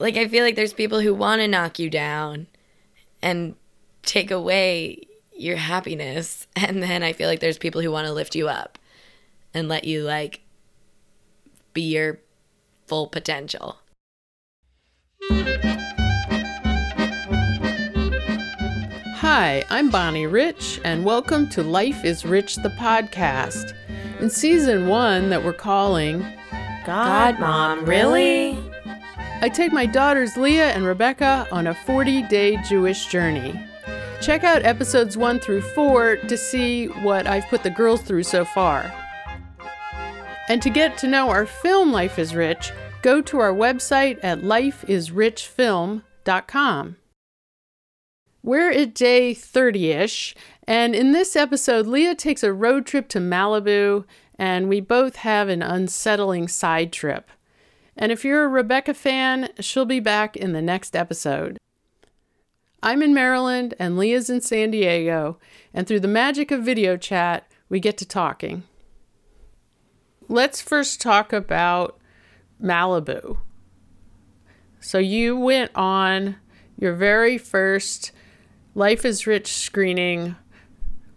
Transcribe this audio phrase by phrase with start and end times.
[0.00, 2.46] like I feel like there's people who want to knock you down
[3.22, 3.54] and
[4.02, 8.34] take away your happiness and then I feel like there's people who want to lift
[8.34, 8.78] you up
[9.52, 10.40] and let you like
[11.74, 12.18] be your
[12.86, 13.76] full potential.
[19.22, 23.74] Hi, I'm Bonnie Rich, and welcome to Life is Rich, the podcast.
[24.18, 26.24] In season one, that we're calling
[26.84, 28.58] God, Mom, really?
[29.42, 33.58] I take my daughters Leah and Rebecca on a 40 day Jewish journey.
[34.20, 38.44] Check out episodes 1 through 4 to see what I've put the girls through so
[38.44, 38.92] far.
[40.50, 44.40] And to get to know our film Life is Rich, go to our website at
[44.40, 46.96] lifeisrichfilm.com.
[48.42, 53.20] We're at day 30 ish, and in this episode, Leah takes a road trip to
[53.20, 54.04] Malibu,
[54.38, 57.30] and we both have an unsettling side trip.
[58.00, 61.58] And if you're a Rebecca fan, she'll be back in the next episode.
[62.82, 65.38] I'm in Maryland and Leah's in San Diego,
[65.74, 68.62] and through the magic of video chat, we get to talking.
[70.28, 72.00] Let's first talk about
[72.62, 73.36] Malibu.
[74.80, 76.36] So, you went on
[76.78, 78.12] your very first
[78.74, 80.36] Life is Rich screening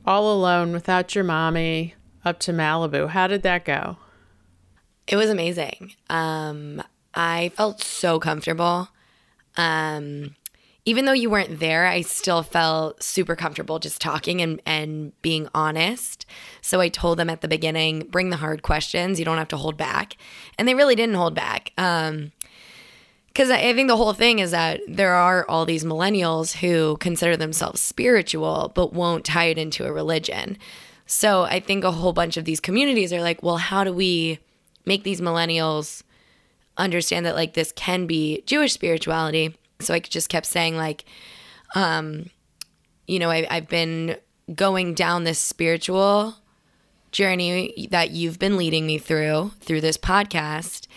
[0.06, 3.08] all alone without your mommy up to Malibu.
[3.08, 3.98] How did that go?
[5.08, 5.94] It was amazing.
[6.10, 6.82] Um,
[7.14, 8.90] I felt so comfortable.
[9.58, 10.36] Um,
[10.86, 15.48] even though you weren't there, I still felt super comfortable just talking and, and being
[15.56, 16.26] honest.
[16.62, 19.18] So I told them at the beginning, bring the hard questions.
[19.18, 20.18] You don't have to hold back.
[20.58, 21.72] And they really didn't hold back.
[21.78, 22.32] Um,
[23.28, 27.36] because I think the whole thing is that there are all these millennials who consider
[27.36, 30.56] themselves spiritual but won't tie it into a religion.
[31.08, 34.38] So I think a whole bunch of these communities are like, well, how do we
[34.86, 36.04] make these millennials
[36.78, 39.56] understand that like this can be Jewish spirituality?
[39.80, 41.06] So I just kept saying like,
[41.76, 42.30] um,
[43.08, 44.18] you know, I, I've been
[44.54, 46.36] going down this spiritual
[47.12, 50.88] journey that you've been leading me through through this podcast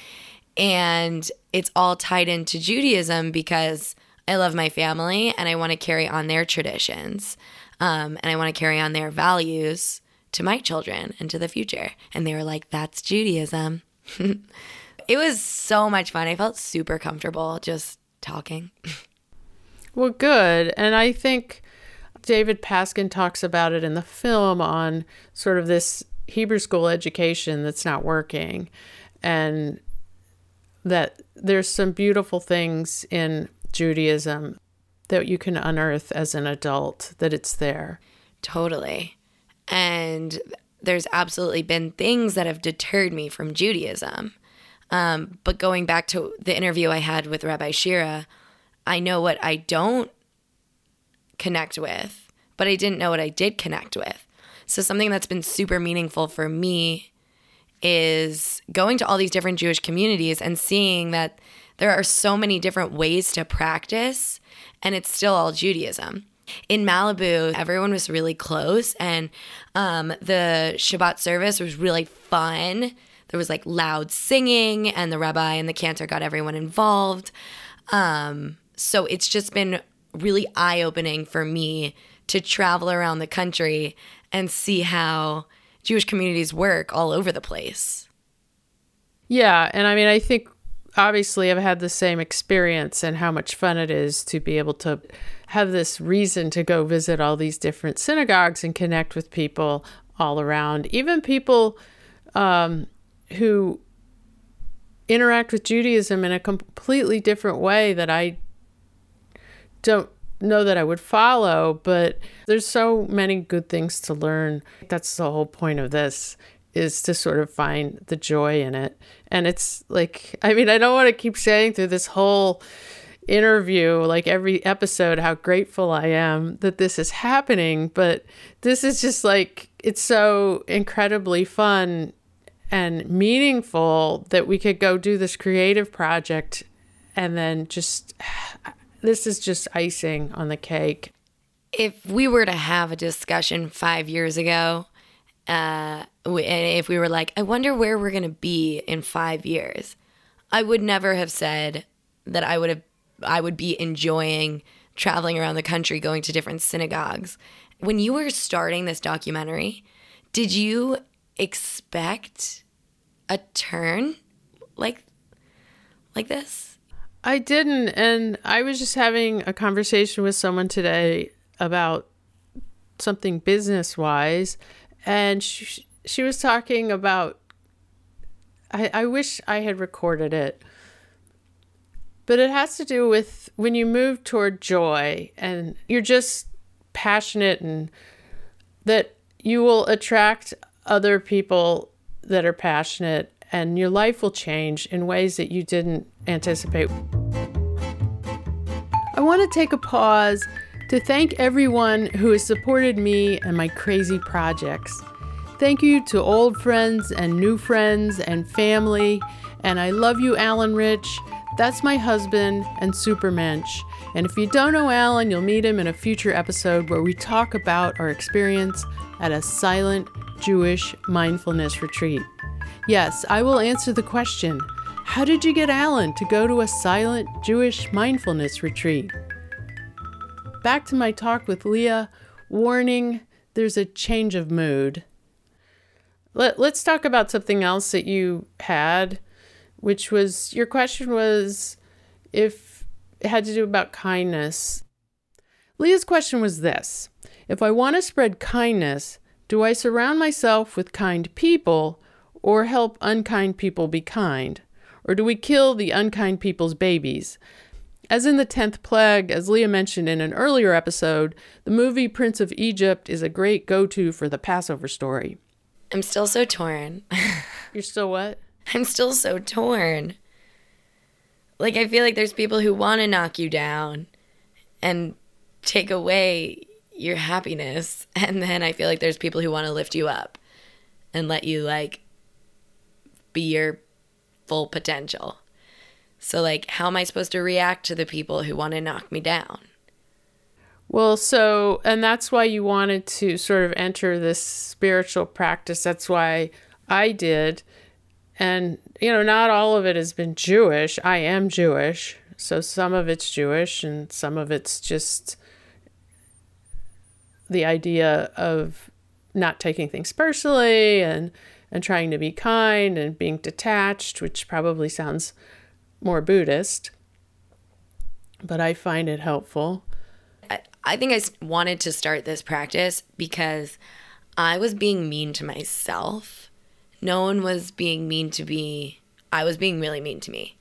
[0.57, 3.95] and it's all tied into Judaism because
[4.27, 7.37] I love my family and I want to carry on their traditions.
[7.79, 10.01] Um, and I want to carry on their values
[10.37, 11.93] to my children and to the future.
[12.13, 13.81] And they were like, that's Judaism.
[14.19, 16.29] it was so much fun.
[16.29, 18.71] I felt super comfortable just talking.
[19.95, 20.75] well, good.
[20.77, 21.63] And I think
[22.21, 27.63] David Paskin talks about it in the film on sort of this Hebrew school education
[27.63, 28.69] that's not working.
[29.23, 29.81] And
[30.85, 34.61] that there's some beautiful things in Judaism
[35.09, 38.01] that you can unearth as an adult, that it's there.
[38.43, 39.17] Totally.
[39.69, 40.41] And
[40.82, 44.34] there's absolutely been things that have deterred me from Judaism.
[44.91, 48.27] Um, but going back to the interview I had with Rabbi Shira,
[48.87, 50.10] I know what I don't
[51.38, 54.27] connect with, but I didn't know what I did connect with.
[54.66, 57.12] So, something that's been super meaningful for me
[57.83, 61.41] is going to all these different Jewish communities and seeing that
[61.78, 64.41] there are so many different ways to practice,
[64.83, 66.25] and it's still all Judaism.
[66.69, 69.31] In Malibu, everyone was really close, and
[69.75, 72.93] um, the Shabbat service was really fun.
[73.29, 77.33] There was like loud singing, and the rabbi and the cantor got everyone involved.
[77.93, 79.81] Um, so it's just been
[80.12, 81.95] really eye opening for me
[82.29, 83.97] to travel around the country
[84.33, 85.47] and see how
[85.83, 88.09] Jewish communities work all over the place.
[89.28, 90.49] Yeah, and I mean, I think
[90.97, 94.75] obviously I've had the same experience and how much fun it is to be able
[94.75, 95.01] to
[95.49, 99.84] have this reason to go visit all these different synagogues and connect with people
[100.19, 101.79] all around, even people
[102.34, 102.87] um,
[103.33, 103.81] who
[105.09, 108.39] interact with Judaism in a completely different way that I
[109.83, 110.09] don't
[110.41, 114.63] know that I would follow, but there's so many good things to learn.
[114.89, 116.37] That's the whole point of this
[116.77, 118.99] is to sort of find the joy in it.
[119.29, 122.63] And it's like I mean, I don't want to keep saying through this whole
[123.28, 128.25] interview, like every episode, how grateful I am that this is happening, but
[128.61, 132.13] this is just like it's so incredibly fun
[132.71, 136.65] and meaningful that we could go do this creative project
[137.15, 138.15] and then just
[139.01, 141.13] this is just icing on the cake.
[141.72, 144.87] If we were to have a discussion five years ago,
[145.48, 146.39] uh, and
[146.78, 149.97] if we were like, I wonder where we're going to be in five years,
[150.51, 151.84] I would never have said
[152.27, 152.83] that I would have,
[153.22, 154.63] I would be enjoying
[154.97, 157.39] traveling around the country, going to different synagogues.
[157.78, 159.84] When you were starting this documentary,
[160.33, 160.98] did you
[161.37, 162.65] expect
[163.28, 164.16] a turn
[164.77, 165.04] like
[166.15, 166.78] like this?
[167.22, 167.89] I didn't.
[167.91, 172.07] And I was just having a conversation with someone today about
[172.98, 174.57] something business wise.
[175.07, 177.39] And she, she was talking about,
[178.73, 180.63] I, I wish I had recorded it,
[182.27, 186.49] but it has to do with when you move toward joy and you're just
[186.93, 187.91] passionate and
[188.85, 190.53] that you will attract
[190.87, 191.93] other people
[192.23, 196.91] that are passionate and your life will change in ways that you didn't anticipate.
[199.15, 200.45] I want to take a pause
[200.88, 205.03] to thank everyone who has supported me and my crazy projects.
[205.59, 209.21] Thank you to old friends and new friends and family.
[209.65, 211.18] And I love you, Alan Rich.
[211.56, 213.80] That's my husband and Supermensch.
[214.15, 217.15] And if you don't know Alan, you'll meet him in a future episode where we
[217.15, 218.84] talk about our experience
[219.21, 220.09] at a silent
[220.41, 222.22] Jewish mindfulness retreat.
[222.86, 224.60] Yes, I will answer the question
[225.04, 229.10] How did you get Alan to go to a silent Jewish mindfulness retreat?
[230.66, 232.10] Back to my talk with Leah.
[232.48, 233.21] Warning
[233.54, 235.04] there's a change of mood.
[236.34, 239.21] Let, let's talk about something else that you had,
[239.77, 241.77] which was your question was
[242.33, 242.84] if
[243.21, 244.83] it had to do about kindness.
[245.78, 247.10] Leah's question was this
[247.47, 252.03] If I want to spread kindness, do I surround myself with kind people
[252.42, 254.62] or help unkind people be kind?
[255.04, 257.38] Or do we kill the unkind people's babies?
[258.09, 262.41] As in the 10th plague, as Leah mentioned in an earlier episode, the movie Prince
[262.41, 265.38] of Egypt is a great go to for the Passover story.
[265.93, 267.03] I'm still so torn.
[267.73, 268.38] You're still what?
[268.75, 270.14] I'm still so torn.
[271.59, 274.07] Like, I feel like there's people who want to knock you down
[274.83, 275.14] and
[275.62, 278.07] take away your happiness.
[278.17, 280.38] And then I feel like there's people who want to lift you up
[281.12, 282.00] and let you, like,
[283.33, 283.79] be your
[284.47, 285.38] full potential.
[286.18, 289.12] So, like, how am I supposed to react to the people who want to knock
[289.12, 289.61] me down?
[290.88, 295.83] Well, so, and that's why you wanted to sort of enter this spiritual practice.
[295.83, 296.50] That's why
[296.88, 297.62] I did.
[298.38, 300.99] And, you know, not all of it has been Jewish.
[301.02, 302.16] I am Jewish.
[302.37, 305.37] So some of it's Jewish and some of it's just
[307.49, 308.90] the idea of
[309.35, 311.30] not taking things personally and
[311.71, 315.33] and trying to be kind and being detached, which probably sounds
[316.00, 316.90] more Buddhist,
[318.43, 319.85] but I find it helpful.
[320.50, 323.78] I, I think I wanted to start this practice because
[324.37, 326.50] I was being mean to myself.
[327.00, 329.00] No one was being mean to me.
[329.33, 330.57] I was being really mean to me.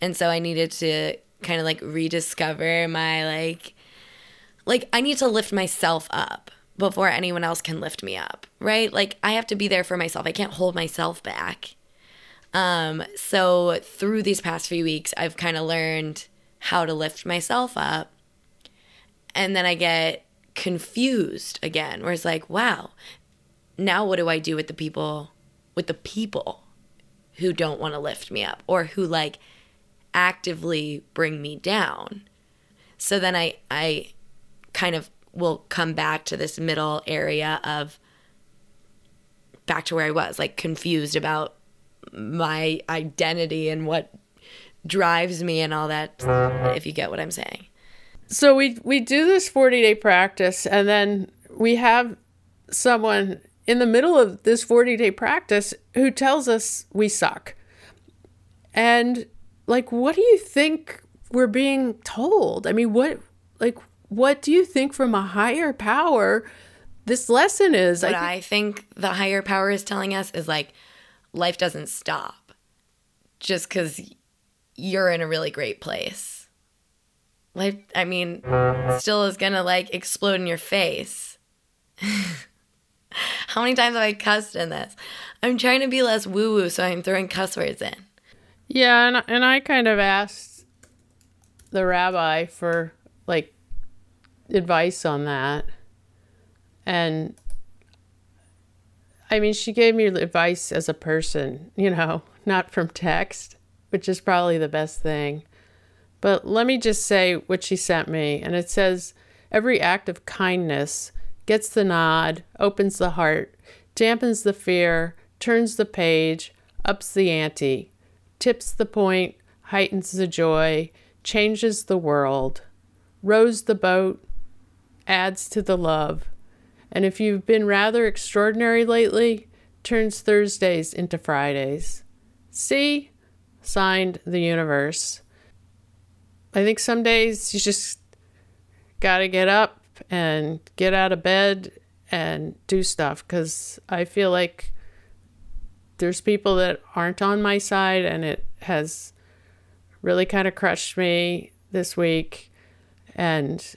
[0.00, 3.74] And so I needed to kind of like rediscover my like
[4.64, 8.92] like I need to lift myself up before anyone else can lift me up, right?
[8.92, 10.26] Like I have to be there for myself.
[10.26, 11.76] I can't hold myself back.
[12.56, 16.26] Um, so through these past few weeks, I've kind of learned
[16.58, 18.10] how to lift myself up.
[19.34, 20.24] And then I get
[20.54, 22.92] confused again, where it's like, wow,
[23.76, 25.32] now what do I do with the people,
[25.74, 26.62] with the people
[27.34, 29.38] who don't want to lift me up or who like
[30.14, 32.22] actively bring me down?
[32.96, 34.14] So then I, I
[34.72, 37.98] kind of will come back to this middle area of
[39.66, 41.55] back to where I was, like confused about
[42.12, 44.12] my identity and what
[44.86, 46.24] drives me and all that
[46.76, 47.66] if you get what I'm saying.
[48.28, 52.16] So we we do this 40-day practice and then we have
[52.70, 57.54] someone in the middle of this 40-day practice who tells us we suck.
[58.74, 59.26] And
[59.66, 62.66] like what do you think we're being told?
[62.66, 63.20] I mean, what
[63.60, 66.44] like what do you think from a higher power
[67.04, 68.02] this lesson is?
[68.02, 70.72] What I, th- I think the higher power is telling us is like
[71.32, 72.52] life doesn't stop
[73.40, 74.00] just because
[74.74, 76.48] you're in a really great place.
[77.54, 78.42] Life, I mean,
[78.98, 81.38] still is gonna like explode in your face.
[83.48, 84.94] How many times have I cussed in this?
[85.42, 87.94] I'm trying to be less woo woo, so I'm throwing cuss words in.
[88.68, 90.66] Yeah, and, and I kind of asked
[91.70, 92.92] the rabbi for
[93.26, 93.54] like
[94.50, 95.64] advice on that.
[96.84, 97.34] And
[99.30, 103.56] I mean, she gave me advice as a person, you know, not from text,
[103.90, 105.42] which is probably the best thing.
[106.20, 108.40] But let me just say what she sent me.
[108.40, 109.14] And it says
[109.50, 111.12] every act of kindness
[111.44, 113.56] gets the nod, opens the heart,
[113.94, 116.54] dampens the fear, turns the page,
[116.84, 117.92] ups the ante,
[118.38, 120.90] tips the point, heightens the joy,
[121.22, 122.62] changes the world,
[123.22, 124.24] rows the boat,
[125.06, 126.24] adds to the love
[126.92, 129.48] and if you've been rather extraordinary lately,
[129.82, 132.02] turns Thursdays into Fridays.
[132.50, 133.10] See?
[133.60, 135.22] Signed the universe.
[136.54, 137.98] I think some days you just
[139.00, 141.72] got to get up and get out of bed
[142.10, 144.72] and do stuff because I feel like
[145.98, 149.12] there's people that aren't on my side and it has
[150.02, 152.52] really kind of crushed me this week.
[153.14, 153.76] And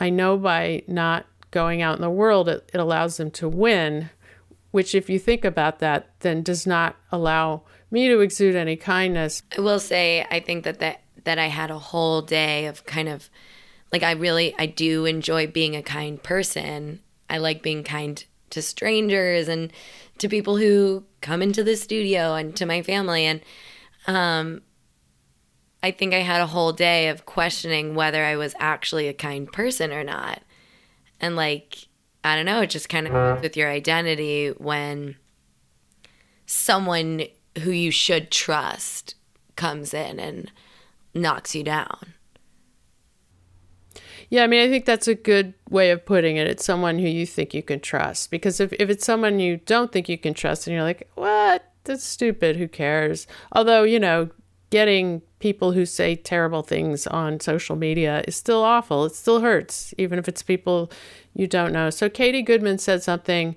[0.00, 4.10] I know by not going out in the world, it, it allows them to win,
[4.70, 9.42] which, if you think about that, then does not allow me to exude any kindness.
[9.56, 13.08] I will say, I think that that, that I had a whole day of kind
[13.08, 13.28] of
[13.92, 17.00] like, I really, I do enjoy being a kind person.
[17.28, 19.72] I like being kind to strangers and
[20.18, 23.24] to people who come into the studio and to my family.
[23.24, 23.40] And
[24.06, 24.62] um,
[25.82, 29.50] I think I had a whole day of questioning whether I was actually a kind
[29.50, 30.42] person or not.
[31.20, 31.88] And like,
[32.22, 35.16] I don't know, it just kind of with your identity when
[36.46, 37.22] someone
[37.62, 39.14] who you should trust
[39.56, 40.52] comes in and
[41.14, 42.14] knocks you down.
[44.28, 46.46] Yeah, I mean, I think that's a good way of putting it.
[46.46, 48.30] It's someone who you think you can trust.
[48.30, 51.72] Because if, if it's someone you don't think you can trust and you're like, what?
[51.82, 52.56] That's stupid.
[52.56, 53.26] Who cares?
[53.50, 54.30] Although, you know,
[54.70, 59.04] getting people who say terrible things on social media is still awful.
[59.06, 60.90] It still hurts, even if it's people
[61.34, 61.90] you don't know.
[61.90, 63.56] So, Katie Goodman said something.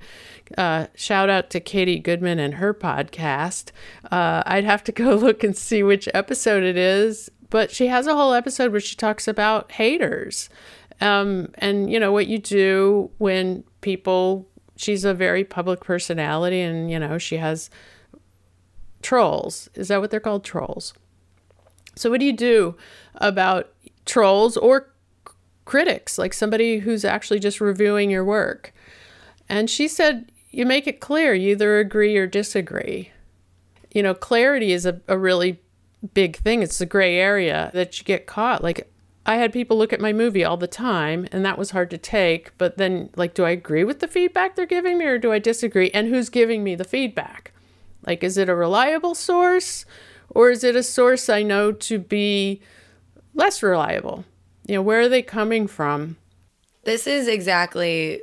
[0.57, 3.71] Uh, shout out to Katie Goodman and her podcast.
[4.11, 8.07] Uh, I'd have to go look and see which episode it is, but she has
[8.07, 10.49] a whole episode where she talks about haters
[11.01, 16.89] um, and, you know, what you do when people, she's a very public personality and,
[16.89, 17.69] you know, she has
[19.01, 19.69] trolls.
[19.75, 20.43] Is that what they're called?
[20.43, 20.93] Trolls.
[21.95, 22.75] So, what do you do
[23.15, 23.71] about
[24.05, 24.89] trolls or
[25.65, 28.73] critics, like somebody who's actually just reviewing your work?
[29.49, 33.11] And she said, you make it clear, you either agree or disagree.
[33.91, 35.59] You know, clarity is a, a really
[36.13, 36.61] big thing.
[36.61, 38.63] It's the gray area that you get caught.
[38.63, 38.89] Like,
[39.25, 41.97] I had people look at my movie all the time, and that was hard to
[41.97, 42.55] take.
[42.57, 45.39] But then, like, do I agree with the feedback they're giving me or do I
[45.39, 45.89] disagree?
[45.91, 47.51] And who's giving me the feedback?
[48.05, 49.85] Like, is it a reliable source
[50.33, 52.61] or is it a source I know to be
[53.33, 54.25] less reliable?
[54.67, 56.17] You know, where are they coming from?
[56.83, 58.21] This is exactly,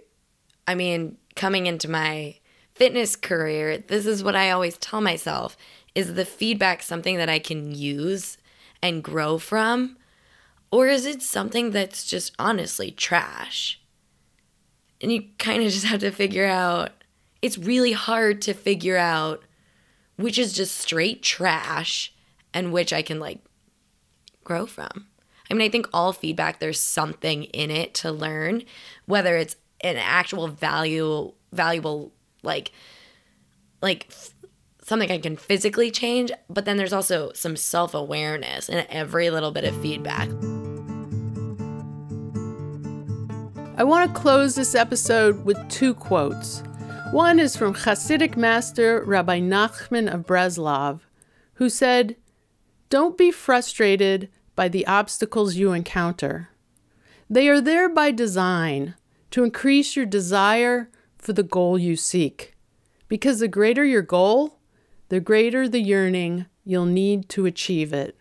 [0.67, 2.37] I mean, coming into my
[2.75, 5.57] fitness career, this is what I always tell myself
[5.95, 8.39] is the feedback something that I can use
[8.83, 9.97] and grow from?
[10.71, 13.81] Or is it something that's just honestly trash?
[15.01, 16.93] And you kind of just have to figure out,
[17.43, 19.43] it's really hard to figure out
[20.21, 22.13] which is just straight trash
[22.53, 23.41] and which I can like
[24.45, 25.07] grow from.
[25.51, 28.63] I mean, I think all feedback, there's something in it to learn,
[29.07, 32.13] whether it's an actual value, valuable,
[32.43, 32.71] like,
[33.83, 34.13] like
[34.85, 39.51] something I can physically change, but then there's also some self awareness in every little
[39.51, 40.29] bit of feedback.
[43.77, 46.63] I want to close this episode with two quotes.
[47.13, 51.01] One is from Hasidic master Rabbi Nachman of Breslov,
[51.55, 52.15] who said,
[52.89, 56.51] Don't be frustrated by the obstacles you encounter.
[57.29, 58.95] They are there by design
[59.33, 60.89] to increase your desire
[61.19, 62.55] for the goal you seek.
[63.09, 64.61] Because the greater your goal,
[65.09, 68.20] the greater the yearning you'll need to achieve it.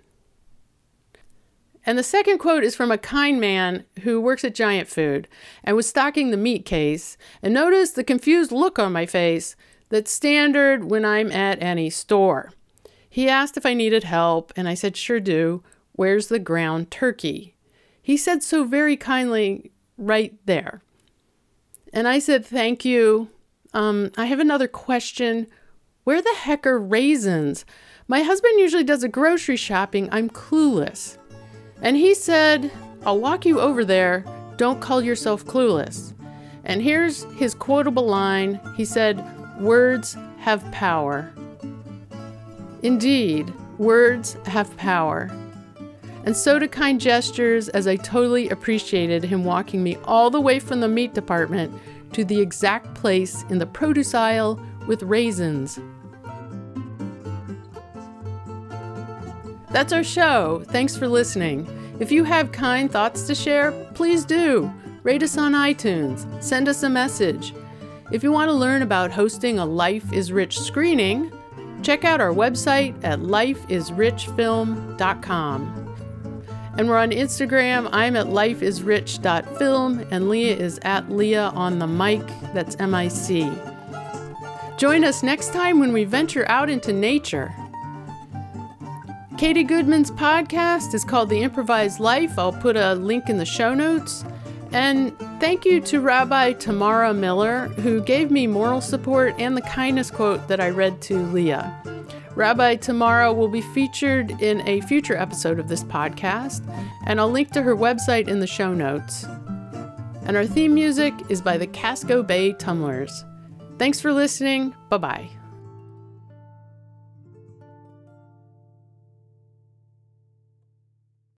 [1.90, 5.28] And the second quote is from a kind man who works at Giant Food
[5.64, 9.56] and was stocking the meat case and noticed the confused look on my face
[9.90, 12.52] that's standard when I'm at any store.
[13.10, 15.64] He asked if I needed help, and I said, Sure do.
[15.94, 17.56] Where's the ground turkey?
[18.04, 20.84] He said so very kindly, Right there.
[21.92, 23.30] And I said, Thank you.
[23.74, 25.48] Um, I have another question.
[26.04, 27.66] Where the heck are raisins?
[28.08, 30.08] My husband usually does a grocery shopping.
[30.12, 31.19] I'm clueless.
[31.82, 32.72] And he said,
[33.06, 34.26] I'll walk you over there.
[34.58, 36.14] Don't call yourself clueless.
[36.66, 39.24] And here's his quotable line He said,
[39.60, 41.32] Words have power.
[42.82, 45.30] Indeed, words have power.
[46.26, 50.60] And so do kind gestures, as I totally appreciated him walking me all the way
[50.60, 51.74] from the meat department
[52.14, 55.80] to the exact place in the produce aisle with raisins.
[59.72, 60.64] That's our show.
[60.70, 61.68] Thanks for listening.
[62.00, 64.74] If you have kind thoughts to share, please do.
[65.04, 66.44] Rate us on iTunes.
[66.44, 67.54] Send us a message.
[68.12, 71.32] If you want to learn about hosting a Life is Rich screening,
[71.84, 75.86] check out our website at lifeisrichfilm.com.
[76.78, 77.90] And we're on Instagram.
[77.92, 82.26] I'm at lifeisrich.film, and Leah is at Leah on the mic.
[82.54, 83.52] That's M I C.
[84.78, 87.54] Join us next time when we venture out into nature.
[89.40, 92.38] Katie Goodman's podcast is called The Improvised Life.
[92.38, 94.26] I'll put a link in the show notes.
[94.74, 100.12] And thank you to Rabbi Tamara Miller, who gave me moral support and the kindness
[100.12, 101.74] quote that I read to Leah.
[102.36, 106.62] Rabbi Tamara will be featured in a future episode of this podcast,
[107.06, 109.24] and I'll link to her website in the show notes.
[110.24, 113.24] And our theme music is by the Casco Bay Tummlers.
[113.78, 114.76] Thanks for listening.
[114.90, 115.30] Bye bye.